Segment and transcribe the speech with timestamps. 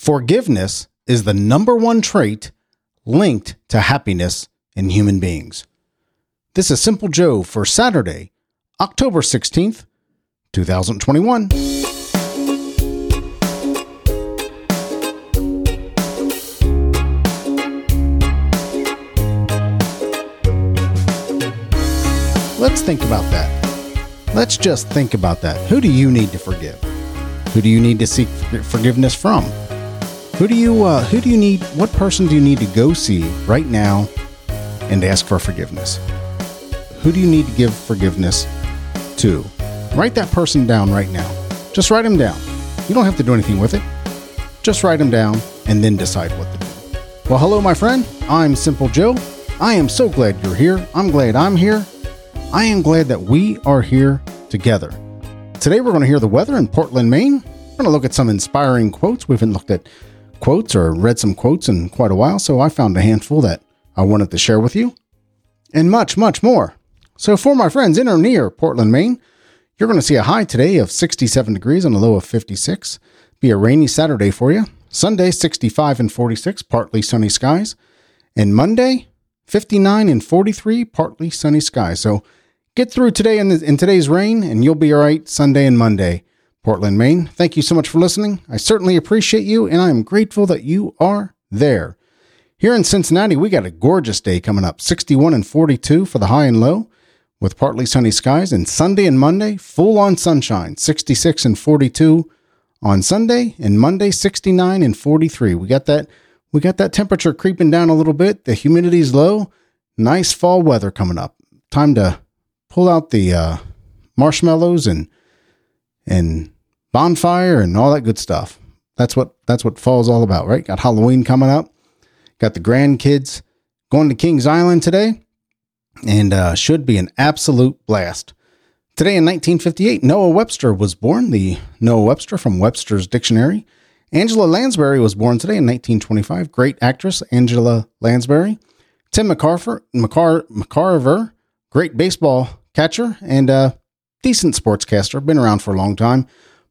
[0.00, 2.52] Forgiveness is the number one trait
[3.04, 5.66] linked to happiness in human beings.
[6.54, 8.32] This is Simple Joe for Saturday,
[8.80, 9.84] October 16th,
[10.54, 11.50] 2021.
[22.58, 24.32] Let's think about that.
[24.34, 25.60] Let's just think about that.
[25.68, 26.82] Who do you need to forgive?
[27.52, 28.28] Who do you need to seek
[28.62, 29.44] forgiveness from?
[30.40, 31.62] Who do you uh, who do you need?
[31.76, 34.08] What person do you need to go see right now
[34.84, 36.00] and ask for forgiveness?
[37.02, 38.46] Who do you need to give forgiveness
[39.18, 39.44] to?
[39.94, 41.30] Write that person down right now.
[41.74, 42.40] Just write them down.
[42.88, 43.82] You don't have to do anything with it.
[44.62, 45.36] Just write them down
[45.68, 46.98] and then decide what to do.
[47.28, 48.08] Well, hello, my friend.
[48.22, 49.16] I'm Simple Joe.
[49.60, 50.88] I am so glad you're here.
[50.94, 51.84] I'm glad I'm here.
[52.50, 54.90] I am glad that we are here together.
[55.60, 57.42] Today, we're going to hear the weather in Portland, Maine.
[57.42, 59.28] We're going to look at some inspiring quotes.
[59.28, 59.86] We haven't looked at
[60.40, 63.62] quotes or read some quotes in quite a while, so I found a handful that
[63.96, 64.94] I wanted to share with you,
[65.72, 66.74] and much, much more.
[67.16, 69.20] So, for my friends in or near Portland, Maine,
[69.78, 72.98] you're going to see a high today of 67 degrees and a low of 56.
[73.40, 74.64] Be a rainy Saturday for you.
[74.88, 77.76] Sunday, 65 and 46, partly sunny skies.
[78.34, 79.08] And Monday,
[79.46, 82.00] 59 and 43, partly sunny skies.
[82.00, 82.22] So,
[82.74, 85.78] get through today in, the, in today's rain, and you'll be all right Sunday and
[85.78, 86.24] Monday.
[86.62, 87.26] Portland, Maine.
[87.26, 88.42] Thank you so much for listening.
[88.48, 91.96] I certainly appreciate you, and I'm grateful that you are there.
[92.58, 96.26] Here in Cincinnati, we got a gorgeous day coming up 61 and 42 for the
[96.26, 96.90] high and low,
[97.40, 102.30] with partly sunny skies, and Sunday and Monday, full on sunshine 66 and 42
[102.82, 105.54] on Sunday, and Monday 69 and 43.
[105.54, 106.08] We got that.
[106.52, 108.44] We got that temperature creeping down a little bit.
[108.44, 109.50] The humidity's low.
[109.96, 111.36] Nice fall weather coming up.
[111.70, 112.20] Time to
[112.68, 113.56] pull out the uh,
[114.16, 115.08] marshmallows and
[116.10, 116.52] and
[116.92, 118.58] bonfire and all that good stuff.
[118.96, 120.64] That's what that's what fall's all about, right?
[120.64, 121.72] Got Halloween coming up.
[122.38, 123.40] Got the grandkids
[123.90, 125.24] going to Kings Island today,
[126.06, 128.34] and uh, should be an absolute blast.
[128.96, 131.30] Today in 1958, Noah Webster was born.
[131.30, 133.66] The Noah Webster from Webster's Dictionary.
[134.12, 136.50] Angela Lansbury was born today in 1925.
[136.50, 138.58] Great actress Angela Lansbury.
[139.12, 141.32] Tim McCarver, McCar- McCarver,
[141.70, 143.72] great baseball catcher and uh,
[144.22, 146.26] decent sportscaster, been around for a long time.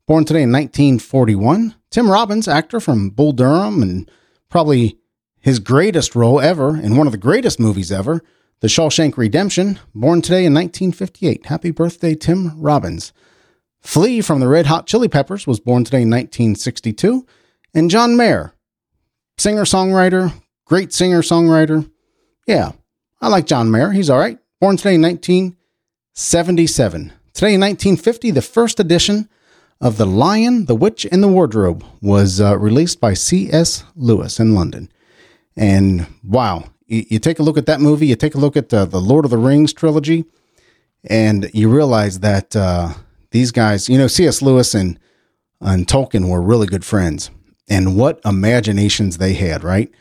[0.07, 1.75] Born today in 1941.
[1.91, 4.09] Tim Robbins, actor from Bull Durham, and
[4.49, 4.97] probably
[5.39, 8.21] his greatest role ever in one of the greatest movies ever,
[8.59, 9.79] The Shawshank Redemption.
[9.93, 11.45] Born today in 1958.
[11.45, 13.13] Happy birthday, Tim Robbins.
[13.81, 17.25] Flea from the Red Hot Chili Peppers was born today in 1962.
[17.73, 18.53] And John Mayer,
[19.37, 20.33] singer songwriter,
[20.65, 21.89] great singer songwriter.
[22.47, 22.71] Yeah,
[23.21, 23.91] I like John Mayer.
[23.91, 24.39] He's all right.
[24.59, 27.13] Born today in 1977.
[27.33, 29.29] Today in 1950, the first edition
[29.79, 33.83] of The Lion, the Witch, and the Wardrobe was uh, released by C.S.
[33.95, 34.91] Lewis in London.
[35.55, 38.73] And wow, you, you, take a look at that movie, you take a look at
[38.73, 40.25] uh, the Lord of the Rings trilogy,
[41.05, 42.93] and you realize that uh,
[43.31, 44.41] these guys, you know, C.S.
[44.41, 44.99] Lewis and,
[45.61, 47.29] and Tolkien were really good friends.
[47.69, 49.91] And what imaginations they had, right?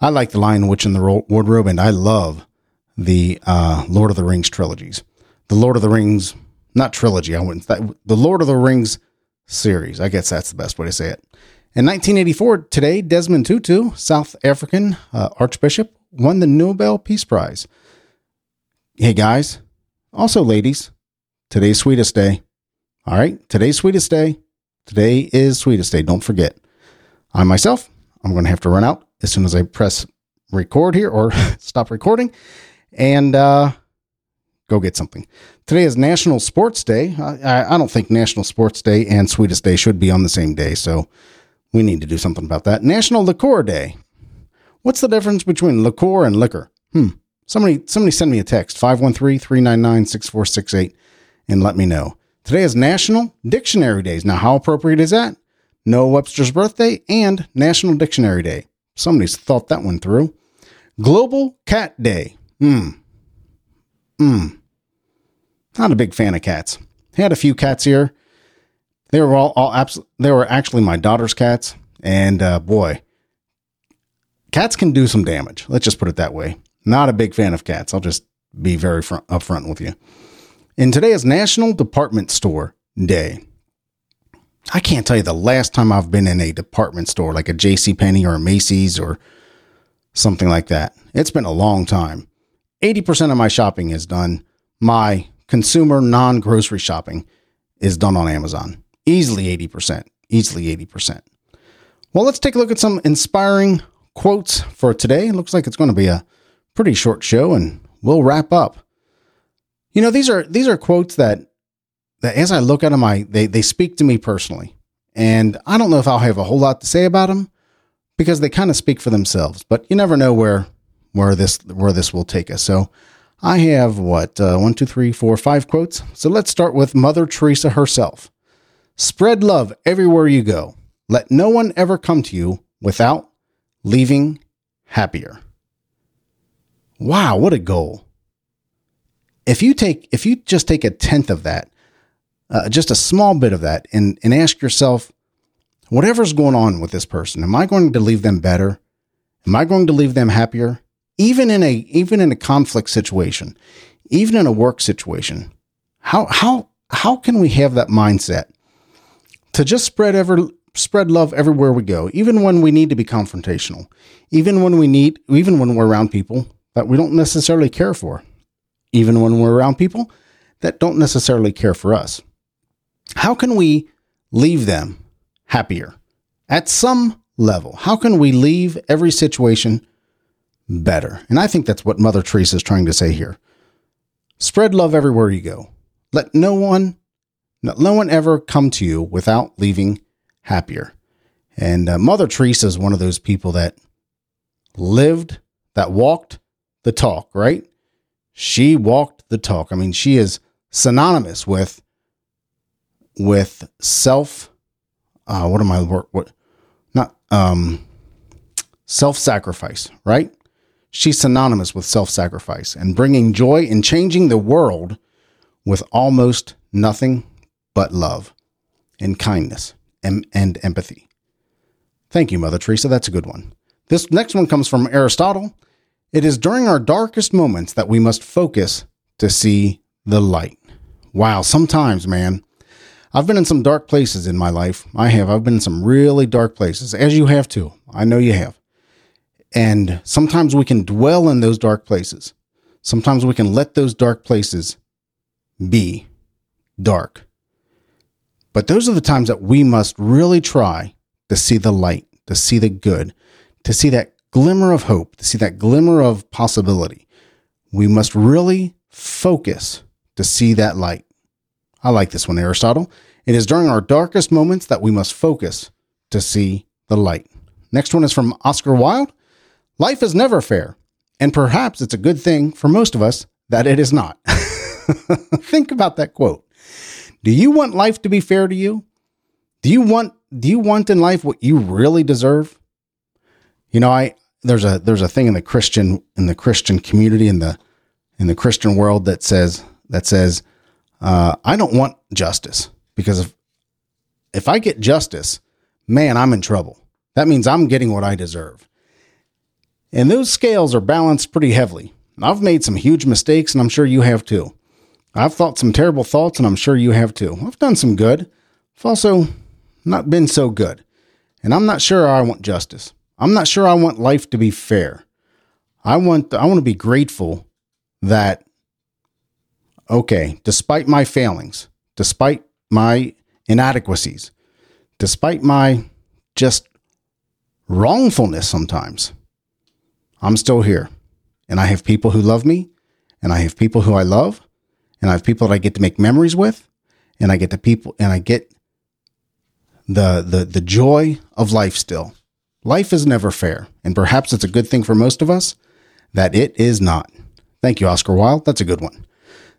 [0.00, 2.46] I like The Lion, the Witch, and the Wardrobe, and I love
[2.96, 5.04] the uh, Lord of the Rings trilogies.
[5.48, 6.34] The Lord of the Rings
[6.74, 7.34] not trilogy.
[7.34, 7.66] I wouldn't.
[7.66, 8.98] That, the Lord of the Rings
[9.46, 10.00] series.
[10.00, 11.24] I guess that's the best way to say it.
[11.74, 17.68] In 1984, today, Desmond Tutu, South African uh, Archbishop, won the Nobel Peace Prize.
[18.94, 19.60] Hey guys,
[20.12, 20.90] also ladies,
[21.48, 22.42] today's sweetest day.
[23.06, 24.38] All right, today's sweetest day.
[24.86, 26.02] Today is sweetest day.
[26.02, 26.56] Don't forget.
[27.32, 27.88] I myself,
[28.24, 30.06] I'm going to have to run out as soon as I press
[30.52, 32.32] record here or stop recording.
[32.92, 33.72] And uh,
[34.70, 35.26] go get something.
[35.66, 37.14] Today is National Sports Day.
[37.18, 40.54] I, I, don't think National Sports Day and Sweetest Day should be on the same
[40.54, 41.08] day, so
[41.72, 42.84] we need to do something about that.
[42.84, 43.96] National Liqueur Day.
[44.82, 46.70] What's the difference between liqueur and liquor?
[46.92, 47.08] Hmm.
[47.46, 50.94] Somebody, somebody send me a text 513-399-6468
[51.48, 52.16] and let me know.
[52.44, 54.24] Today is National Dictionary Days.
[54.24, 55.36] Now, how appropriate is that?
[55.84, 58.66] Noah Webster's birthday and National Dictionary Day.
[58.94, 60.32] Somebody's thought that one through.
[61.00, 62.36] Global Cat Day.
[62.60, 62.90] Hmm.
[64.18, 64.59] Hmm.
[65.78, 66.78] Not a big fan of cats.
[67.14, 68.12] Had a few cats here.
[69.10, 73.02] They were all, all abs- they were actually my daughter's cats, and uh, boy,
[74.52, 75.66] cats can do some damage.
[75.68, 76.56] Let's just put it that way.
[76.84, 77.92] Not a big fan of cats.
[77.92, 78.24] I'll just
[78.60, 79.94] be very front, upfront with you.
[80.78, 83.40] And today is National Department Store Day.
[84.72, 87.54] I can't tell you the last time I've been in a department store like a
[87.54, 87.94] J.C.
[87.94, 89.18] Penney or a Macy's or
[90.12, 90.94] something like that.
[91.14, 92.28] It's been a long time.
[92.82, 94.44] 80% of my shopping is done.
[94.80, 97.26] My consumer non grocery shopping
[97.80, 98.82] is done on Amazon.
[99.04, 100.04] Easily 80%.
[100.30, 101.20] Easily 80%.
[102.14, 103.82] Well, let's take a look at some inspiring
[104.14, 105.28] quotes for today.
[105.28, 106.24] It looks like it's going to be a
[106.74, 108.78] pretty short show and we'll wrap up.
[109.92, 111.40] You know, these are these are quotes that
[112.20, 114.76] that as I look at them, I they they speak to me personally.
[115.16, 117.50] And I don't know if I'll have a whole lot to say about them
[118.16, 120.68] because they kind of speak for themselves, but you never know where
[121.12, 122.62] where this where this will take us.
[122.62, 122.90] So
[123.42, 126.02] I have what uh, one, two, three, four, five quotes.
[126.12, 128.30] So let's start with Mother Teresa herself.
[128.96, 130.74] Spread love everywhere you go.
[131.08, 133.30] Let no one ever come to you without
[133.82, 134.40] leaving
[134.84, 135.40] happier.
[136.98, 138.04] Wow, what a goal.
[139.46, 141.70] If you take if you just take a tenth of that,
[142.50, 145.10] uh, just a small bit of that and and ask yourself
[145.88, 148.80] whatever's going on with this person, am I going to leave them better?
[149.46, 150.80] Am I going to leave them happier?
[151.20, 153.54] Even in a even in a conflict situation,
[154.08, 155.52] even in a work situation,
[155.98, 158.44] how how how can we have that mindset
[159.52, 163.04] to just spread ever spread love everywhere we go, even when we need to be
[163.04, 163.86] confrontational,
[164.30, 168.22] even when we need even when we're around people that we don't necessarily care for,
[168.92, 170.10] even when we're around people
[170.60, 172.22] that don't necessarily care for us.
[173.16, 173.90] How can we
[174.32, 175.04] leave them
[175.48, 175.96] happier
[176.48, 177.76] at some level?
[177.76, 179.86] How can we leave every situation
[180.70, 181.20] better?
[181.28, 183.38] And I think that's what Mother Teresa is trying to say here.
[184.38, 185.70] Spread love everywhere you go.
[186.12, 186.96] Let no one
[187.62, 190.00] let no one ever come to you without leaving
[190.42, 190.94] happier.
[191.56, 193.76] And uh, Mother Teresa is one of those people that
[194.78, 195.38] lived,
[195.74, 196.38] that walked
[196.84, 197.68] the talk, right?
[198.32, 199.68] She walked the talk.
[199.70, 200.40] I mean, she is
[200.70, 201.82] synonymous with
[203.18, 204.50] with self.
[205.26, 205.80] Uh, what am I?
[205.80, 206.32] What?
[206.94, 207.86] Not um,
[208.86, 210.32] self sacrifice, right?
[210.90, 214.98] She's synonymous with self sacrifice and bringing joy and changing the world
[215.64, 217.26] with almost nothing
[217.74, 218.34] but love
[219.00, 221.08] and kindness and, and empathy.
[222.10, 222.88] Thank you, Mother Teresa.
[222.88, 223.52] That's a good one.
[223.88, 225.54] This next one comes from Aristotle.
[226.12, 228.84] It is during our darkest moments that we must focus
[229.18, 230.58] to see the light.
[231.12, 232.42] Wow, sometimes, man.
[233.12, 234.86] I've been in some dark places in my life.
[234.94, 235.28] I have.
[235.28, 237.72] I've been in some really dark places, as you have too.
[237.92, 238.59] I know you have.
[239.52, 242.34] And sometimes we can dwell in those dark places.
[242.82, 244.76] Sometimes we can let those dark places
[245.68, 246.06] be
[246.80, 247.26] dark.
[248.52, 250.94] But those are the times that we must really try
[251.28, 253.14] to see the light, to see the good,
[253.64, 257.06] to see that glimmer of hope, to see that glimmer of possibility.
[257.72, 259.82] We must really focus
[260.16, 261.04] to see that light.
[261.82, 262.90] I like this one, Aristotle.
[263.26, 265.70] It is during our darkest moments that we must focus
[266.10, 267.30] to see the light.
[267.72, 269.12] Next one is from Oscar Wilde.
[269.80, 270.76] Life is never fair,
[271.18, 274.18] and perhaps it's a good thing for most of us that it is not.
[274.26, 276.44] Think about that quote.
[277.24, 278.84] Do you want life to be fair to you?
[279.62, 282.58] Do you want do you want in life what you really deserve?
[283.70, 287.26] You know, I there's a there's a thing in the Christian in the Christian community
[287.26, 287.58] in the
[288.18, 290.42] in the Christian world that says that says
[291.00, 293.34] uh, I don't want justice because if
[294.34, 295.40] if I get justice,
[295.88, 296.76] man, I'm in trouble.
[297.14, 298.68] That means I'm getting what I deserve.
[299.92, 301.92] And those scales are balanced pretty heavily.
[302.22, 304.54] I've made some huge mistakes, and I'm sure you have too.
[305.14, 307.36] I've thought some terrible thoughts, and I'm sure you have too.
[307.44, 308.30] I've done some good.
[308.78, 309.26] I've also
[309.84, 310.84] not been so good.
[311.42, 312.92] And I'm not sure I want justice.
[313.18, 315.04] I'm not sure I want life to be fair.
[315.84, 317.46] I want I want to be grateful
[318.02, 318.44] that
[319.88, 323.14] okay, despite my failings, despite my
[323.48, 324.30] inadequacies,
[324.98, 325.84] despite my
[326.36, 326.68] just
[327.68, 329.12] wrongfulness sometimes,
[330.20, 330.90] I'm still here.
[331.48, 332.70] And I have people who love me,
[333.22, 334.40] and I have people who I love,
[335.00, 336.68] and I have people that I get to make memories with,
[337.18, 338.52] and I get the people and I get
[339.86, 342.14] the the the joy of life still.
[342.64, 345.56] Life is never fair, and perhaps it's a good thing for most of us
[346.12, 347.10] that it is not.
[347.62, 348.44] Thank you, Oscar Wilde.
[348.44, 349.06] That's a good one.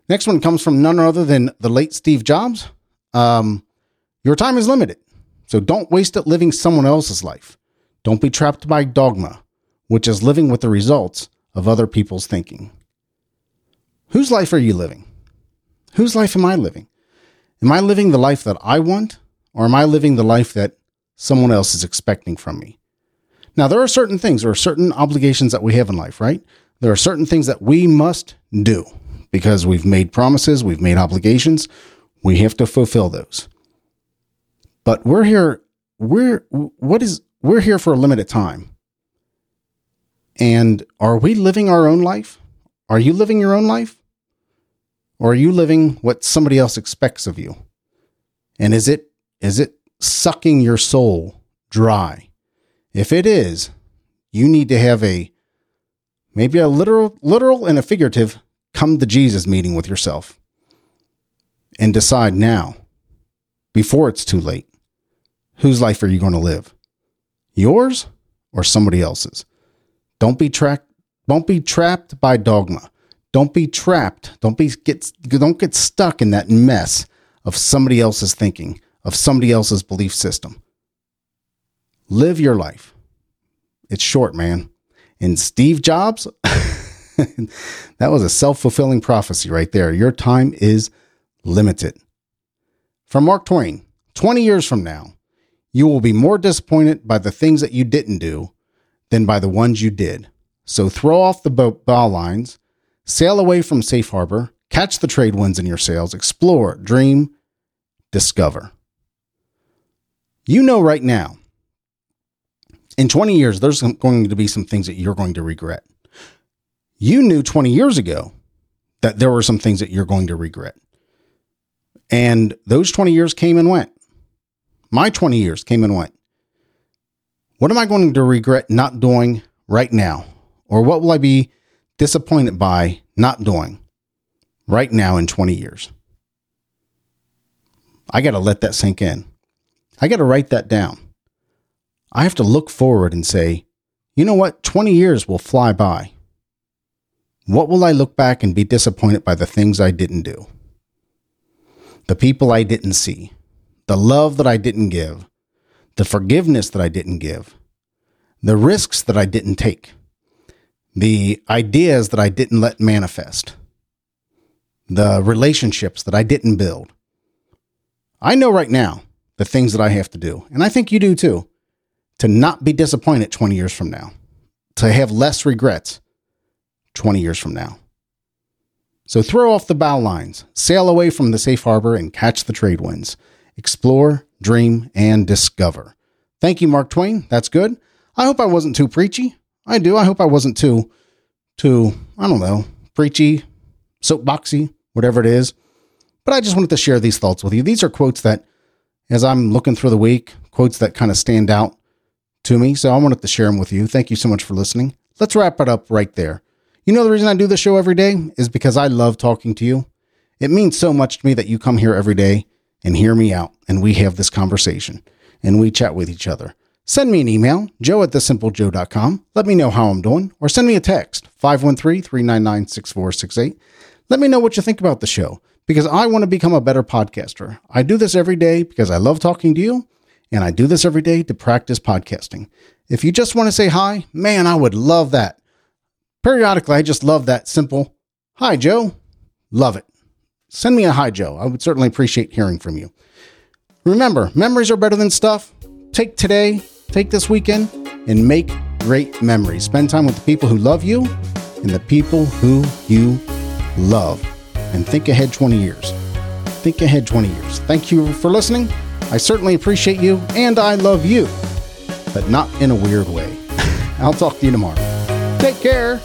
[0.08, 2.68] Next one comes from none other than the late Steve Jobs.
[3.14, 3.64] Um,
[4.24, 4.98] your time is limited,
[5.46, 7.56] so don't waste it living someone else's life.
[8.04, 9.42] Don't be trapped by dogma,
[9.92, 12.70] which is living with the results of other people's thinking.
[14.08, 15.04] Whose life are you living?
[15.96, 16.86] Whose life am I living?
[17.62, 19.18] Am I living the life that I want,
[19.52, 20.78] or am I living the life that
[21.16, 22.78] someone else is expecting from me?
[23.54, 26.42] Now, there are certain things, there are certain obligations that we have in life, right?
[26.80, 28.86] There are certain things that we must do
[29.30, 31.68] because we've made promises, we've made obligations,
[32.24, 33.46] we have to fulfill those.
[34.84, 35.60] But we're here,
[35.98, 38.71] we're, what is, we're here for a limited time.
[40.38, 42.38] And are we living our own life?
[42.88, 43.96] Are you living your own life?
[45.18, 47.56] Or are you living what somebody else expects of you?
[48.58, 49.10] And is it
[49.40, 52.28] is it sucking your soul dry?
[52.92, 53.70] If it is,
[54.30, 55.32] you need to have a
[56.34, 58.38] maybe a literal literal and a figurative
[58.74, 60.40] come to Jesus meeting with yourself
[61.78, 62.76] and decide now
[63.72, 64.68] before it's too late
[65.58, 66.74] whose life are you going to live?
[67.54, 68.06] Yours
[68.52, 69.44] or somebody else's?
[70.22, 70.86] Don't be trapped
[71.26, 72.90] don't be trapped by dogma.
[73.32, 74.40] Don't be trapped.
[74.40, 77.06] Don't be get don't get stuck in that mess
[77.44, 80.62] of somebody else's thinking, of somebody else's belief system.
[82.08, 82.94] Live your life.
[83.90, 84.70] It's short, man.
[85.20, 89.92] And Steve Jobs, that was a self fulfilling prophecy right there.
[89.92, 90.90] Your time is
[91.42, 91.96] limited.
[93.06, 95.14] From Mark Twain 20 years from now,
[95.72, 98.52] you will be more disappointed by the things that you didn't do
[99.12, 100.26] than by the ones you did.
[100.64, 102.58] So throw off the bow lines,
[103.04, 107.30] sail away from safe harbor, catch the trade winds in your sails, explore, dream,
[108.10, 108.72] discover.
[110.46, 111.36] You know right now,
[112.96, 115.84] in 20 years, there's going to be some things that you're going to regret.
[116.96, 118.32] You knew 20 years ago
[119.02, 120.76] that there were some things that you're going to regret.
[122.10, 123.92] And those 20 years came and went.
[124.90, 126.14] My 20 years came and went.
[127.62, 130.24] What am I going to regret not doing right now?
[130.66, 131.52] Or what will I be
[131.96, 133.78] disappointed by not doing
[134.66, 135.92] right now in 20 years?
[138.10, 139.26] I got to let that sink in.
[140.00, 141.10] I got to write that down.
[142.12, 143.64] I have to look forward and say,
[144.16, 144.64] you know what?
[144.64, 146.10] 20 years will fly by.
[147.46, 150.48] What will I look back and be disappointed by the things I didn't do?
[152.08, 153.30] The people I didn't see,
[153.86, 155.28] the love that I didn't give,
[155.96, 157.56] the forgiveness that I didn't give,
[158.42, 159.92] the risks that I didn't take,
[160.94, 163.54] the ideas that I didn't let manifest,
[164.88, 166.92] the relationships that I didn't build.
[168.20, 169.02] I know right now
[169.36, 171.48] the things that I have to do, and I think you do too
[172.18, 174.12] to not be disappointed 20 years from now,
[174.76, 176.00] to have less regrets
[176.94, 177.78] 20 years from now.
[179.06, 182.52] So throw off the bow lines, sail away from the safe harbor, and catch the
[182.52, 183.16] trade winds.
[183.56, 185.96] Explore, dream, and discover.
[186.40, 187.26] Thank you, Mark Twain.
[187.30, 187.76] That's good.
[188.16, 189.36] I hope I wasn't too preachy.
[189.66, 189.96] I do.
[189.96, 190.90] I hope I wasn't too,
[191.56, 193.44] too, I don't know, preachy,
[194.02, 195.54] soapboxy, whatever it is.
[196.24, 197.62] But I just wanted to share these thoughts with you.
[197.62, 198.44] These are quotes that,
[199.10, 201.76] as I'm looking through the week, quotes that kind of stand out
[202.44, 202.74] to me.
[202.74, 203.86] So I wanted to share them with you.
[203.86, 204.96] Thank you so much for listening.
[205.20, 206.42] Let's wrap it up right there.
[206.84, 209.54] You know, the reason I do this show every day is because I love talking
[209.56, 209.86] to you.
[210.40, 212.46] It means so much to me that you come here every day
[212.84, 215.02] and hear me out and we have this conversation
[215.42, 216.54] and we chat with each other.
[216.84, 219.24] Send me an email, joe at thesimplejoe.com.
[219.34, 223.58] Let me know how I'm doing or send me a text, 513 399 6468.
[224.08, 226.60] Let me know what you think about the show because I want to become a
[226.60, 227.58] better podcaster.
[227.70, 229.88] I do this every day because I love talking to you
[230.32, 232.48] and I do this every day to practice podcasting.
[232.88, 235.38] If you just want to say hi, man, I would love that.
[236.22, 237.94] Periodically, I just love that simple,
[238.34, 238.94] hi, Joe.
[239.50, 239.84] Love it.
[240.54, 241.38] Send me a hi, Joe.
[241.38, 242.92] I would certainly appreciate hearing from you.
[243.84, 245.54] Remember, memories are better than stuff.
[245.92, 247.70] Take today, take this weekend,
[248.06, 249.64] and make great memories.
[249.64, 251.06] Spend time with the people who love you
[251.56, 253.18] and the people who you
[253.78, 254.22] love.
[254.74, 255.92] And think ahead 20 years.
[256.60, 257.60] Think ahead 20 years.
[257.60, 258.70] Thank you for listening.
[259.10, 261.28] I certainly appreciate you and I love you,
[262.12, 263.38] but not in a weird way.
[264.00, 264.76] I'll talk to you tomorrow.
[265.38, 265.98] Take care.